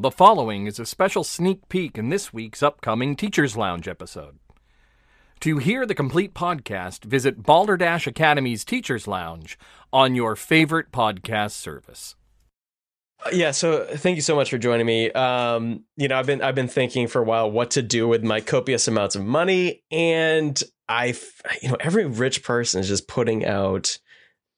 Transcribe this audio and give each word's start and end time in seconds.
The 0.00 0.12
following 0.12 0.68
is 0.68 0.78
a 0.78 0.86
special 0.86 1.24
sneak 1.24 1.68
peek 1.68 1.98
in 1.98 2.08
this 2.08 2.32
week's 2.32 2.62
upcoming 2.62 3.16
Teachers 3.16 3.56
Lounge 3.56 3.88
episode. 3.88 4.38
To 5.40 5.58
hear 5.58 5.84
the 5.84 5.94
complete 5.96 6.34
podcast, 6.34 7.02
visit 7.04 7.42
Balderdash 7.42 8.06
Academy's 8.06 8.64
Teachers 8.64 9.08
Lounge 9.08 9.58
on 9.92 10.14
your 10.14 10.36
favorite 10.36 10.92
podcast 10.92 11.50
service. 11.50 12.14
Yeah, 13.32 13.50
so 13.50 13.86
thank 13.86 14.14
you 14.14 14.22
so 14.22 14.36
much 14.36 14.50
for 14.50 14.58
joining 14.58 14.86
me. 14.86 15.10
Um, 15.10 15.82
you 15.96 16.06
know, 16.06 16.16
I've 16.16 16.26
been 16.26 16.42
I've 16.42 16.54
been 16.54 16.68
thinking 16.68 17.08
for 17.08 17.20
a 17.20 17.24
while 17.24 17.50
what 17.50 17.72
to 17.72 17.82
do 17.82 18.06
with 18.06 18.22
my 18.22 18.40
copious 18.40 18.86
amounts 18.86 19.16
of 19.16 19.24
money, 19.24 19.82
and 19.90 20.62
I, 20.88 21.16
you 21.60 21.70
know, 21.70 21.76
every 21.80 22.04
rich 22.06 22.44
person 22.44 22.80
is 22.80 22.86
just 22.86 23.08
putting 23.08 23.44
out 23.44 23.98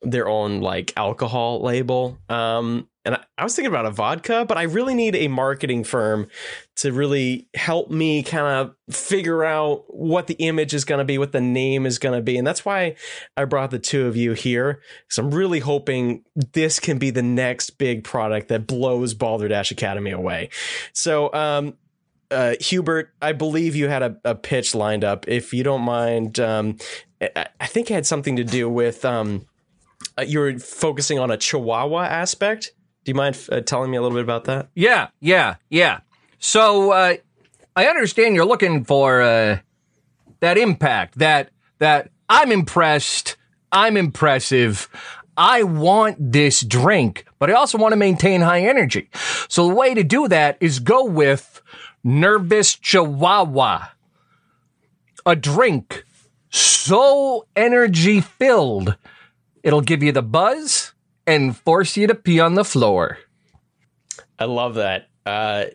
their 0.02 0.28
own 0.28 0.60
like 0.60 0.92
alcohol 0.96 1.62
label. 1.62 2.18
Um, 2.28 2.88
and 3.04 3.14
I, 3.14 3.24
I 3.38 3.44
was 3.44 3.54
thinking 3.54 3.72
about 3.72 3.86
a 3.86 3.90
vodka, 3.90 4.44
but 4.46 4.58
I 4.58 4.62
really 4.64 4.94
need 4.94 5.14
a 5.14 5.28
marketing 5.28 5.84
firm 5.84 6.28
to 6.76 6.92
really 6.92 7.48
help 7.54 7.90
me 7.90 8.22
kind 8.22 8.46
of 8.46 8.94
figure 8.94 9.44
out 9.44 9.84
what 9.88 10.26
the 10.26 10.34
image 10.34 10.74
is 10.74 10.84
going 10.84 10.98
to 10.98 11.04
be, 11.04 11.18
what 11.18 11.32
the 11.32 11.40
name 11.40 11.86
is 11.86 11.98
going 11.98 12.18
to 12.18 12.22
be. 12.22 12.36
And 12.36 12.46
that's 12.46 12.64
why 12.64 12.96
I 13.36 13.44
brought 13.44 13.70
the 13.70 13.78
two 13.78 14.06
of 14.06 14.16
you 14.16 14.32
here. 14.32 14.80
Because 15.06 15.18
I'm 15.18 15.30
really 15.30 15.60
hoping 15.60 16.24
this 16.34 16.78
can 16.78 16.98
be 16.98 17.10
the 17.10 17.22
next 17.22 17.78
big 17.78 18.04
product 18.04 18.48
that 18.48 18.66
blows 18.66 19.14
Balderdash 19.14 19.70
Academy 19.70 20.10
away. 20.10 20.50
So, 20.92 21.32
um, 21.32 21.74
uh, 22.30 22.54
Hubert, 22.60 23.12
I 23.20 23.32
believe 23.32 23.74
you 23.74 23.88
had 23.88 24.02
a, 24.02 24.16
a, 24.24 24.34
pitch 24.36 24.72
lined 24.72 25.02
up. 25.02 25.26
If 25.26 25.52
you 25.52 25.64
don't 25.64 25.82
mind, 25.82 26.38
um, 26.38 26.76
I, 27.20 27.46
I, 27.60 27.66
think 27.66 27.90
it 27.90 27.94
had 27.94 28.06
something 28.06 28.36
to 28.36 28.44
do 28.44 28.68
with 28.70 29.04
um, 29.04 29.46
uh, 30.20 30.24
you're 30.26 30.58
focusing 30.58 31.18
on 31.18 31.30
a 31.30 31.36
Chihuahua 31.36 32.04
aspect. 32.04 32.72
Do 33.04 33.10
you 33.10 33.14
mind 33.14 33.38
uh, 33.50 33.60
telling 33.60 33.90
me 33.90 33.96
a 33.96 34.02
little 34.02 34.16
bit 34.16 34.24
about 34.24 34.44
that? 34.44 34.68
Yeah, 34.74 35.08
yeah, 35.20 35.56
yeah. 35.70 36.00
So 36.38 36.92
uh, 36.92 37.16
I 37.74 37.86
understand 37.86 38.34
you're 38.34 38.44
looking 38.44 38.84
for 38.84 39.22
uh, 39.22 39.58
that 40.40 40.58
impact. 40.58 41.18
That 41.18 41.50
that 41.78 42.10
I'm 42.28 42.52
impressed. 42.52 43.36
I'm 43.72 43.96
impressive. 43.96 44.88
I 45.36 45.62
want 45.62 46.32
this 46.32 46.60
drink, 46.60 47.24
but 47.38 47.50
I 47.50 47.54
also 47.54 47.78
want 47.78 47.92
to 47.92 47.96
maintain 47.96 48.42
high 48.42 48.60
energy. 48.60 49.08
So 49.48 49.68
the 49.68 49.74
way 49.74 49.94
to 49.94 50.04
do 50.04 50.28
that 50.28 50.58
is 50.60 50.80
go 50.80 51.04
with 51.04 51.62
Nervous 52.04 52.74
Chihuahua, 52.74 53.88
a 55.24 55.36
drink 55.36 56.04
so 56.50 57.46
energy 57.54 58.20
filled, 58.20 58.96
it'll 59.62 59.80
give 59.80 60.02
you 60.02 60.12
the 60.12 60.22
buzz 60.22 60.92
and 61.26 61.56
force 61.56 61.96
you 61.96 62.06
to 62.06 62.14
pee 62.14 62.40
on 62.40 62.54
the 62.54 62.64
floor. 62.64 63.18
I 64.38 64.44
love 64.44 64.74
that. 64.74 65.08
Uh, 65.26 65.66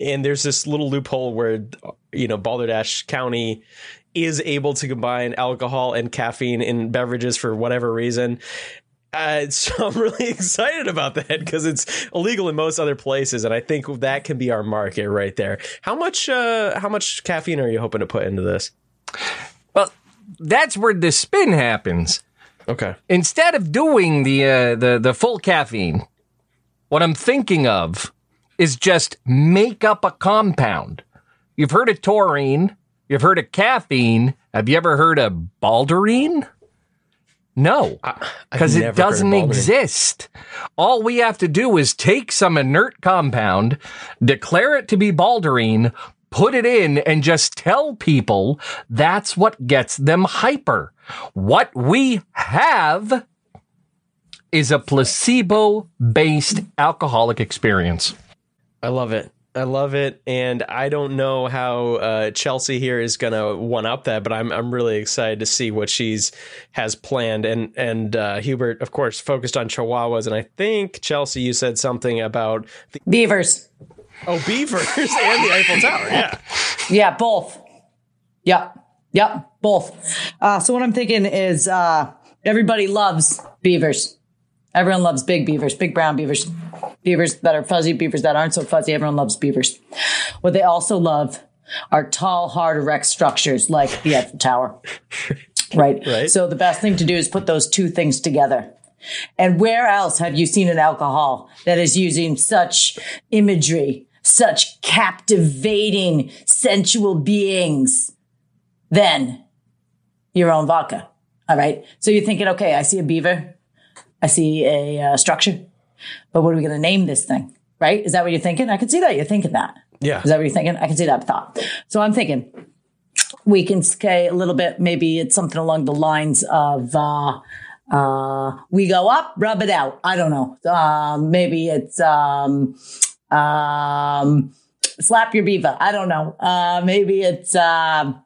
and 0.00 0.24
there's 0.24 0.42
this 0.42 0.66
little 0.66 0.90
loophole 0.90 1.34
where, 1.34 1.64
you 2.12 2.28
know, 2.28 2.36
Balderdash 2.36 3.04
County 3.06 3.62
is 4.14 4.40
able 4.44 4.74
to 4.74 4.88
combine 4.88 5.34
alcohol 5.34 5.92
and 5.92 6.10
caffeine 6.10 6.62
in 6.62 6.90
beverages 6.90 7.36
for 7.36 7.54
whatever 7.54 7.92
reason. 7.92 8.38
Uh, 9.12 9.46
so 9.50 9.88
I'm 9.88 9.98
really 9.98 10.26
excited 10.28 10.88
about 10.88 11.14
that 11.14 11.38
because 11.40 11.66
it's 11.66 12.08
illegal 12.14 12.48
in 12.48 12.56
most 12.56 12.78
other 12.78 12.96
places, 12.96 13.44
and 13.44 13.52
I 13.52 13.60
think 13.60 14.00
that 14.00 14.24
can 14.24 14.38
be 14.38 14.50
our 14.50 14.62
market 14.62 15.08
right 15.08 15.34
there. 15.36 15.58
How 15.82 15.94
much? 15.94 16.28
Uh, 16.28 16.78
how 16.78 16.88
much 16.88 17.24
caffeine 17.24 17.60
are 17.60 17.68
you 17.68 17.78
hoping 17.78 18.00
to 18.00 18.06
put 18.06 18.24
into 18.24 18.42
this? 18.42 18.70
Well, 19.74 19.92
that's 20.38 20.76
where 20.76 20.94
the 20.94 21.12
spin 21.12 21.52
happens. 21.52 22.22
Okay. 22.68 22.96
Instead 23.08 23.54
of 23.54 23.70
doing 23.72 24.22
the 24.22 24.44
uh, 24.44 24.74
the 24.74 24.98
the 25.00 25.14
full 25.14 25.38
caffeine, 25.38 26.06
what 26.88 27.02
I'm 27.02 27.14
thinking 27.14 27.66
of 27.66 28.12
is 28.58 28.76
just 28.76 29.16
make 29.24 29.84
up 29.84 30.04
a 30.04 30.10
compound. 30.10 31.02
You've 31.56 31.70
heard 31.70 31.88
of 31.88 32.00
taurine, 32.00 32.76
you've 33.08 33.22
heard 33.22 33.38
of 33.38 33.52
caffeine. 33.52 34.34
Have 34.52 34.68
you 34.68 34.76
ever 34.76 34.96
heard 34.96 35.18
of 35.18 35.48
balderine? 35.62 36.48
No, 37.58 37.98
because 38.52 38.76
it 38.76 38.94
doesn't 38.96 39.32
exist. 39.32 40.28
All 40.76 41.02
we 41.02 41.16
have 41.18 41.38
to 41.38 41.48
do 41.48 41.78
is 41.78 41.94
take 41.94 42.30
some 42.30 42.58
inert 42.58 43.00
compound, 43.00 43.78
declare 44.22 44.76
it 44.76 44.88
to 44.88 44.98
be 44.98 45.10
balderine, 45.10 45.92
put 46.30 46.54
it 46.54 46.66
in, 46.66 46.98
and 46.98 47.22
just 47.22 47.56
tell 47.56 47.94
people 47.96 48.60
that's 48.90 49.36
what 49.36 49.66
gets 49.66 49.96
them 49.96 50.24
hyper. 50.24 50.92
What 51.34 51.70
we 51.74 52.20
have 52.32 53.26
is 54.52 54.70
a 54.70 54.78
placebo 54.78 55.88
based 56.12 56.60
alcoholic 56.78 57.40
experience. 57.40 58.14
I 58.82 58.88
love 58.88 59.12
it. 59.12 59.30
I 59.54 59.62
love 59.62 59.94
it, 59.94 60.20
and 60.26 60.62
I 60.64 60.90
don't 60.90 61.16
know 61.16 61.46
how 61.46 61.94
uh, 61.94 62.30
Chelsea 62.30 62.78
here 62.78 63.00
is 63.00 63.16
going 63.16 63.32
to 63.32 63.56
one 63.56 63.86
up 63.86 64.04
that, 64.04 64.22
but 64.22 64.30
I'm 64.30 64.52
I'm 64.52 64.72
really 64.72 64.98
excited 64.98 65.40
to 65.40 65.46
see 65.46 65.70
what 65.70 65.88
she's 65.88 66.30
has 66.72 66.94
planned. 66.94 67.46
And 67.46 67.72
and 67.74 68.14
uh, 68.14 68.40
Hubert, 68.40 68.82
of 68.82 68.90
course, 68.90 69.18
focused 69.18 69.56
on 69.56 69.70
Chihuahuas, 69.70 70.26
and 70.26 70.36
I 70.36 70.42
think 70.58 71.00
Chelsea, 71.00 71.40
you 71.40 71.54
said 71.54 71.78
something 71.78 72.20
about 72.20 72.66
the- 72.92 73.00
beavers. 73.08 73.70
Oh, 74.26 74.42
beavers 74.46 74.86
and 74.96 75.08
the 75.08 75.52
Eiffel 75.52 75.80
Tower, 75.80 76.08
yeah, 76.08 76.38
yeah, 76.90 77.16
both. 77.16 77.60
Yep, 78.44 78.78
yep, 79.12 79.50
both. 79.60 80.32
Uh, 80.40 80.60
so 80.60 80.72
what 80.72 80.82
I'm 80.82 80.92
thinking 80.92 81.26
is 81.26 81.66
uh, 81.68 82.12
everybody 82.44 82.86
loves 82.86 83.40
beavers. 83.62 84.18
Everyone 84.74 85.02
loves 85.02 85.22
big 85.22 85.46
beavers, 85.46 85.74
big 85.74 85.94
brown 85.94 86.16
beavers, 86.16 86.46
beavers 87.02 87.36
that 87.36 87.54
are 87.54 87.64
fuzzy, 87.64 87.92
beavers 87.92 88.22
that 88.22 88.36
aren't 88.36 88.54
so 88.54 88.62
fuzzy. 88.62 88.92
Everyone 88.92 89.16
loves 89.16 89.36
beavers. 89.36 89.78
What 90.42 90.52
they 90.52 90.62
also 90.62 90.98
love 90.98 91.42
are 91.90 92.08
tall, 92.08 92.48
hard, 92.48 92.76
erect 92.76 93.06
structures 93.06 93.70
like 93.70 94.02
the 94.02 94.16
Eiffel 94.16 94.38
Tower. 94.38 94.78
right? 95.74 96.02
Right. 96.06 96.30
So 96.30 96.46
the 96.46 96.56
best 96.56 96.80
thing 96.80 96.96
to 96.96 97.04
do 97.04 97.16
is 97.16 97.28
put 97.28 97.46
those 97.46 97.68
two 97.68 97.88
things 97.88 98.20
together. 98.20 98.72
And 99.38 99.60
where 99.60 99.86
else 99.86 100.18
have 100.18 100.34
you 100.34 100.46
seen 100.46 100.68
an 100.68 100.78
alcohol 100.78 101.48
that 101.64 101.78
is 101.78 101.96
using 101.96 102.36
such 102.36 102.98
imagery, 103.30 104.06
such 104.22 104.80
captivating, 104.80 106.30
sensual 106.44 107.14
beings 107.14 108.12
than 108.90 109.44
your 110.34 110.50
own 110.50 110.66
vodka? 110.66 111.08
All 111.48 111.56
right. 111.56 111.84
So 112.00 112.10
you're 112.10 112.24
thinking, 112.24 112.48
okay, 112.48 112.74
I 112.74 112.82
see 112.82 112.98
a 112.98 113.02
beaver. 113.02 113.54
I 114.22 114.26
see 114.26 114.64
a 114.64 115.00
uh, 115.02 115.16
structure, 115.16 115.60
but 116.32 116.42
what 116.42 116.52
are 116.52 116.56
we 116.56 116.62
going 116.62 116.74
to 116.74 116.78
name 116.78 117.06
this 117.06 117.24
thing? 117.24 117.54
Right? 117.78 118.04
Is 118.04 118.12
that 118.12 118.22
what 118.22 118.32
you're 118.32 118.40
thinking? 118.40 118.70
I 118.70 118.78
can 118.78 118.88
see 118.88 119.00
that 119.00 119.14
you're 119.14 119.26
thinking 119.26 119.52
that. 119.52 119.74
Yeah. 120.00 120.22
Is 120.22 120.30
that 120.30 120.38
what 120.38 120.46
you're 120.46 120.54
thinking? 120.54 120.76
I 120.76 120.86
can 120.86 120.96
see 120.96 121.06
that 121.06 121.26
thought. 121.26 121.58
So 121.88 122.00
I'm 122.00 122.14
thinking 122.14 122.50
we 123.44 123.64
can 123.64 123.82
say 123.82 124.26
a 124.26 124.34
little 124.34 124.54
bit. 124.54 124.80
Maybe 124.80 125.18
it's 125.18 125.34
something 125.34 125.58
along 125.58 125.84
the 125.84 125.94
lines 125.94 126.44
of. 126.44 126.94
Uh, 126.94 127.40
uh, 127.90 128.56
we 128.70 128.88
go 128.88 129.08
up, 129.08 129.34
rub 129.36 129.62
it 129.62 129.70
out. 129.70 130.00
I 130.02 130.16
don't 130.16 130.30
know. 130.30 130.58
Um, 130.70 131.30
maybe 131.30 131.68
it's, 131.68 132.00
um, 132.00 132.74
um, 133.30 134.52
slap 135.00 135.34
your 135.34 135.44
beaver. 135.44 135.76
I 135.78 135.92
don't 135.92 136.08
know. 136.08 136.36
Uh, 136.40 136.82
maybe 136.84 137.22
it's, 137.22 137.54
um, 137.54 138.22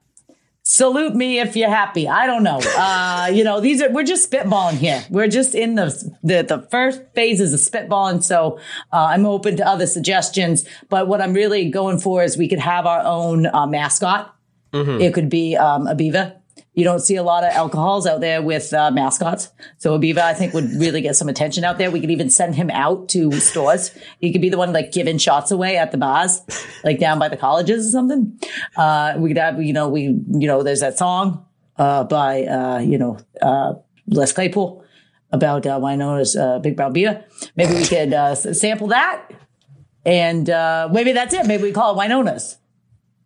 salute 0.63 1.15
me 1.15 1.41
if 1.41 1.57
you're 1.57 1.69
happy. 1.69 2.09
I 2.09 2.27
don't 2.27 2.43
know. 2.43 2.61
Uh, 2.81 3.27
you 3.27 3.45
know, 3.45 3.61
these 3.61 3.83
are, 3.83 3.91
we're 3.91 4.05
just 4.05 4.31
spitballing 4.31 4.79
here. 4.79 5.05
We're 5.11 5.29
just 5.29 5.55
in 5.55 5.75
the, 5.75 5.87
the, 6.23 6.43
the 6.43 6.67
first 6.71 7.03
phases 7.15 7.53
of 7.53 7.61
spitballing. 7.61 8.23
So, 8.25 8.59
uh, 8.93 9.09
I'm 9.11 9.27
open 9.27 9.57
to 9.59 9.67
other 9.67 9.87
suggestions, 9.87 10.67
but 10.89 11.07
what 11.09 11.21
I'm 11.21 11.35
really 11.35 11.69
going 11.69 11.99
for 11.99 12.23
is 12.23 12.39
we 12.39 12.49
could 12.49 12.59
have 12.59 12.87
our 12.87 13.03
own, 13.05 13.47
uh, 13.47 13.67
mascot. 13.67 14.35
Mm-hmm. 14.73 15.03
It 15.03 15.13
could 15.13 15.29
be, 15.29 15.57
um, 15.57 15.87
a 15.87 15.95
beaver. 15.95 16.40
You 16.75 16.85
don't 16.85 17.01
see 17.01 17.17
a 17.17 17.23
lot 17.23 17.43
of 17.43 17.51
alcohols 17.51 18.07
out 18.07 18.21
there 18.21 18.41
with 18.41 18.73
uh, 18.73 18.91
mascots. 18.93 19.49
So 19.79 19.99
Abiva, 19.99 20.19
I 20.19 20.35
think, 20.35 20.55
would 20.55 20.71
really 20.79 21.01
get 21.01 21.17
some 21.17 21.29
attention 21.29 21.65
out 21.65 21.79
there. 21.79 21.91
We 21.91 22.01
could 22.01 22.13
even 22.13 22.31
send 22.31 22.55
him 22.55 22.71
out 22.71 23.09
to 23.11 23.33
stores. 23.33 23.91
He 24.21 24.33
could 24.33 24.41
be 24.41 24.49
the 24.49 24.57
one 24.57 24.73
like 24.73 24.93
giving 24.93 25.19
shots 25.19 25.51
away 25.51 25.77
at 25.77 25.91
the 25.91 25.99
bars, 25.99 26.43
like 26.85 27.01
down 27.01 27.19
by 27.19 27.29
the 27.29 27.37
colleges 27.37 27.89
or 27.89 27.91
something. 27.91 28.39
Uh, 28.77 29.15
we 29.19 29.31
could 29.31 29.39
have, 29.39 29.61
you 29.61 29.73
know, 29.73 29.89
we, 29.89 30.03
you 30.03 30.47
know, 30.47 30.63
there's 30.63 30.81
that 30.81 30.97
song 30.97 31.45
uh, 31.77 32.05
by, 32.05 32.45
uh, 32.45 32.79
you 32.79 32.99
know, 32.99 33.19
uh, 33.43 33.75
Les 34.07 34.33
Claypool 34.33 34.85
about 35.33 35.67
uh, 35.67 35.79
Wynona's 35.79 36.37
uh, 36.37 36.61
Big 36.61 36.77
Brown 36.77 36.93
Beer. 36.93 37.25
Maybe 37.57 37.75
we 37.75 37.85
could 37.85 38.15
uh, 38.15 38.35
sample 38.35 38.89
that. 38.89 39.29
And 40.07 40.49
uh, 40.49 40.89
maybe 40.93 41.13
that's 41.13 41.35
it. 41.35 41.47
Maybe 41.47 41.65
we 41.65 41.73
call 41.73 41.93
it 41.93 41.97
Wynona's. 41.97 42.59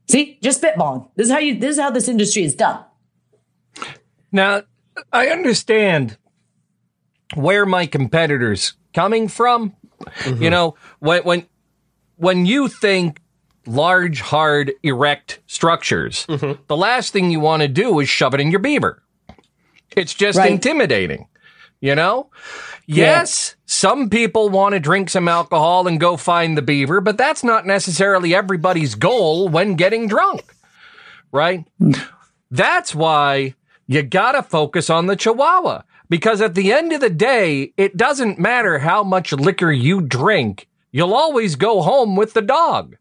See, 0.08 0.38
just 0.43 0.62
spitballing. 0.62 1.08
This 1.14 1.26
is 1.26 1.32
how 1.32 1.38
you. 1.38 1.58
This 1.58 1.76
is 1.76 1.81
how 1.81 1.90
this 1.90 2.08
industry 2.08 2.43
is 2.43 2.55
done. 2.55 2.85
Now, 4.35 4.63
I 5.13 5.29
understand 5.29 6.19
where 7.35 7.65
my 7.65 7.87
competitors 7.87 8.75
coming 8.93 9.29
from. 9.29 9.77
Mm-hmm. 10.03 10.43
You 10.43 10.51
know, 10.51 10.75
when 10.99 11.23
when 11.23 11.47
when 12.17 12.45
you 12.45 12.67
think 12.67 13.21
large, 13.65 14.21
hard, 14.21 14.73
erect 14.83 15.39
structures, 15.47 16.27
mm-hmm. 16.27 16.61
the 16.67 16.77
last 16.77 17.13
thing 17.13 17.31
you 17.31 17.39
want 17.39 17.63
to 17.63 17.69
do 17.69 18.01
is 18.01 18.09
shove 18.09 18.35
it 18.35 18.41
in 18.41 18.51
your 18.51 18.59
beaver. 18.59 19.01
It's 19.97 20.13
just 20.13 20.37
right. 20.37 20.51
intimidating. 20.51 21.29
You 21.81 21.95
know? 21.95 22.31
Yes, 22.87 23.55
Some 23.67 24.11
people 24.11 24.49
want 24.49 24.73
to 24.75 24.81
drink 24.81 25.11
some 25.11 25.29
alcohol 25.29 25.87
and 25.87 26.01
go 26.01 26.17
find 26.17 26.57
the 26.57 26.63
beaver, 26.63 27.01
but 27.01 27.17
that's 27.17 27.45
not 27.45 27.67
necessarily 27.67 28.35
everybody's 28.35 28.95
goal 28.95 29.49
when 29.49 29.75
getting 29.75 30.09
drunk, 30.09 30.55
right? 31.31 31.65
That's 32.51 32.95
why 32.95 33.55
you 33.87 34.03
gotta 34.03 34.43
focus 34.43 34.91
on 34.91 35.07
the 35.07 35.17
Chihuahua 35.17 35.83
because 36.09 36.41
at 36.41 36.55
the 36.55 36.73
end 36.73 36.93
of 36.93 37.01
the 37.01 37.11
day, 37.11 37.73
it 37.77 37.97
doesn't 37.97 38.39
matter 38.39 38.79
how 38.79 39.03
much 39.03 39.33
liquor 39.33 39.73
you 39.73 40.01
drink, 40.01 40.69
you'll 40.93 41.15
always 41.15 41.57
go 41.57 41.83
home 41.83 42.17
with 42.17 42.35
the 42.35 42.43
dog. 42.43 42.97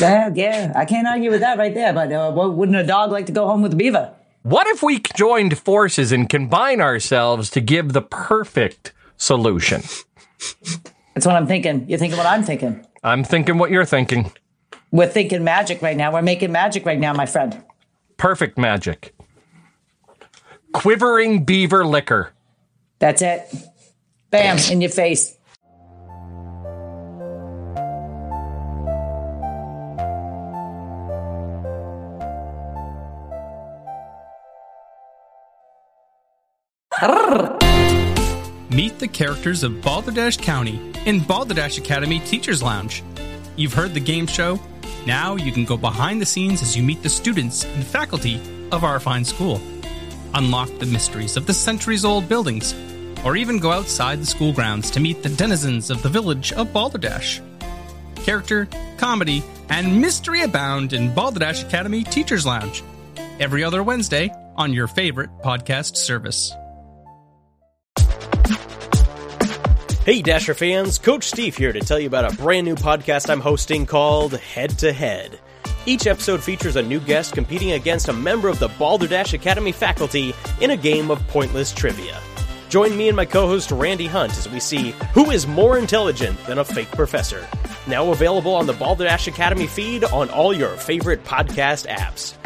Yeah, 0.00 0.30
yeah, 0.34 0.72
I 0.74 0.84
can't 0.84 1.06
argue 1.06 1.30
with 1.30 1.40
that 1.40 1.58
right 1.58 1.74
there. 1.74 1.92
But 1.92 2.12
uh, 2.12 2.32
wouldn't 2.34 2.76
a 2.76 2.86
dog 2.86 3.10
like 3.10 3.26
to 3.26 3.32
go 3.32 3.46
home 3.46 3.62
with 3.62 3.72
a 3.72 3.76
beaver? 3.76 4.12
What 4.42 4.66
if 4.66 4.82
we 4.82 5.00
joined 5.16 5.58
forces 5.58 6.12
and 6.12 6.28
combine 6.28 6.80
ourselves 6.80 7.50
to 7.50 7.60
give 7.60 7.92
the 7.92 8.02
perfect 8.02 8.92
solution? 9.16 9.82
That's 11.14 11.26
what 11.26 11.36
I'm 11.36 11.46
thinking. 11.46 11.88
You're 11.88 11.98
thinking 11.98 12.16
what 12.16 12.26
I'm 12.26 12.44
thinking. 12.44 12.86
I'm 13.02 13.24
thinking 13.24 13.58
what 13.58 13.70
you're 13.70 13.84
thinking. 13.84 14.32
We're 14.90 15.08
thinking 15.08 15.44
magic 15.44 15.82
right 15.82 15.96
now. 15.96 16.12
We're 16.12 16.22
making 16.22 16.52
magic 16.52 16.86
right 16.86 16.98
now, 16.98 17.12
my 17.12 17.26
friend. 17.26 17.62
Perfect 18.16 18.56
magic. 18.56 19.14
Quivering 20.72 21.44
beaver 21.44 21.84
liquor. 21.86 22.32
That's 22.98 23.22
it. 23.22 23.52
Bam, 24.30 24.58
in 24.70 24.80
your 24.80 24.90
face. 24.90 25.34
Meet 38.70 38.98
the 38.98 39.08
characters 39.08 39.62
of 39.62 39.80
Balderdash 39.82 40.36
County 40.36 40.92
in 41.06 41.20
Balderdash 41.20 41.78
Academy 41.78 42.20
Teachers 42.20 42.62
Lounge. 42.62 43.02
You've 43.56 43.72
heard 43.72 43.94
the 43.94 44.00
game 44.00 44.26
show. 44.26 44.60
Now 45.06 45.36
you 45.36 45.52
can 45.52 45.64
go 45.64 45.76
behind 45.76 46.20
the 46.20 46.26
scenes 46.26 46.60
as 46.62 46.76
you 46.76 46.82
meet 46.82 47.02
the 47.02 47.08
students 47.08 47.64
and 47.64 47.84
faculty 47.84 48.40
of 48.70 48.84
our 48.84 49.00
fine 49.00 49.24
school. 49.24 49.60
Unlock 50.34 50.68
the 50.78 50.86
mysteries 50.86 51.36
of 51.36 51.46
the 51.46 51.54
centuries 51.54 52.04
old 52.04 52.28
buildings, 52.28 52.74
or 53.24 53.36
even 53.36 53.58
go 53.58 53.72
outside 53.72 54.20
the 54.20 54.26
school 54.26 54.52
grounds 54.52 54.90
to 54.92 55.00
meet 55.00 55.22
the 55.22 55.28
denizens 55.28 55.90
of 55.90 56.02
the 56.02 56.08
village 56.08 56.52
of 56.52 56.72
Balderdash. 56.72 57.40
Character, 58.16 58.68
comedy, 58.98 59.42
and 59.68 60.00
mystery 60.00 60.42
abound 60.42 60.92
in 60.92 61.14
Balderdash 61.14 61.62
Academy 61.62 62.04
Teachers 62.04 62.46
Lounge. 62.46 62.82
Every 63.40 63.64
other 63.64 63.82
Wednesday 63.82 64.30
on 64.56 64.72
your 64.72 64.86
favorite 64.86 65.30
podcast 65.42 65.96
service. 65.96 66.52
Hey 70.04 70.22
Dasher 70.22 70.54
fans, 70.54 70.98
Coach 70.98 71.24
Steve 71.24 71.54
here 71.54 71.70
to 71.70 71.80
tell 71.80 71.98
you 72.00 72.06
about 72.06 72.32
a 72.32 72.36
brand 72.36 72.64
new 72.64 72.76
podcast 72.76 73.28
I'm 73.28 73.40
hosting 73.40 73.84
called 73.84 74.32
Head 74.32 74.78
to 74.78 74.90
Head. 74.90 75.38
Each 75.88 76.06
episode 76.06 76.44
features 76.44 76.76
a 76.76 76.82
new 76.82 77.00
guest 77.00 77.32
competing 77.32 77.72
against 77.72 78.08
a 78.08 78.12
member 78.12 78.48
of 78.48 78.58
the 78.58 78.68
Balderdash 78.68 79.32
Academy 79.32 79.72
faculty 79.72 80.34
in 80.60 80.72
a 80.72 80.76
game 80.76 81.10
of 81.10 81.26
pointless 81.28 81.72
trivia. 81.72 82.20
Join 82.68 82.94
me 82.94 83.08
and 83.08 83.16
my 83.16 83.24
co 83.24 83.46
host 83.46 83.70
Randy 83.70 84.06
Hunt 84.06 84.36
as 84.36 84.46
we 84.50 84.60
see 84.60 84.90
who 85.14 85.30
is 85.30 85.46
more 85.46 85.78
intelligent 85.78 86.38
than 86.44 86.58
a 86.58 86.64
fake 86.64 86.90
professor. 86.90 87.48
Now 87.86 88.10
available 88.10 88.54
on 88.54 88.66
the 88.66 88.74
Balderdash 88.74 89.28
Academy 89.28 89.66
feed 89.66 90.04
on 90.04 90.28
all 90.28 90.52
your 90.52 90.76
favorite 90.76 91.24
podcast 91.24 91.88
apps. 91.88 92.37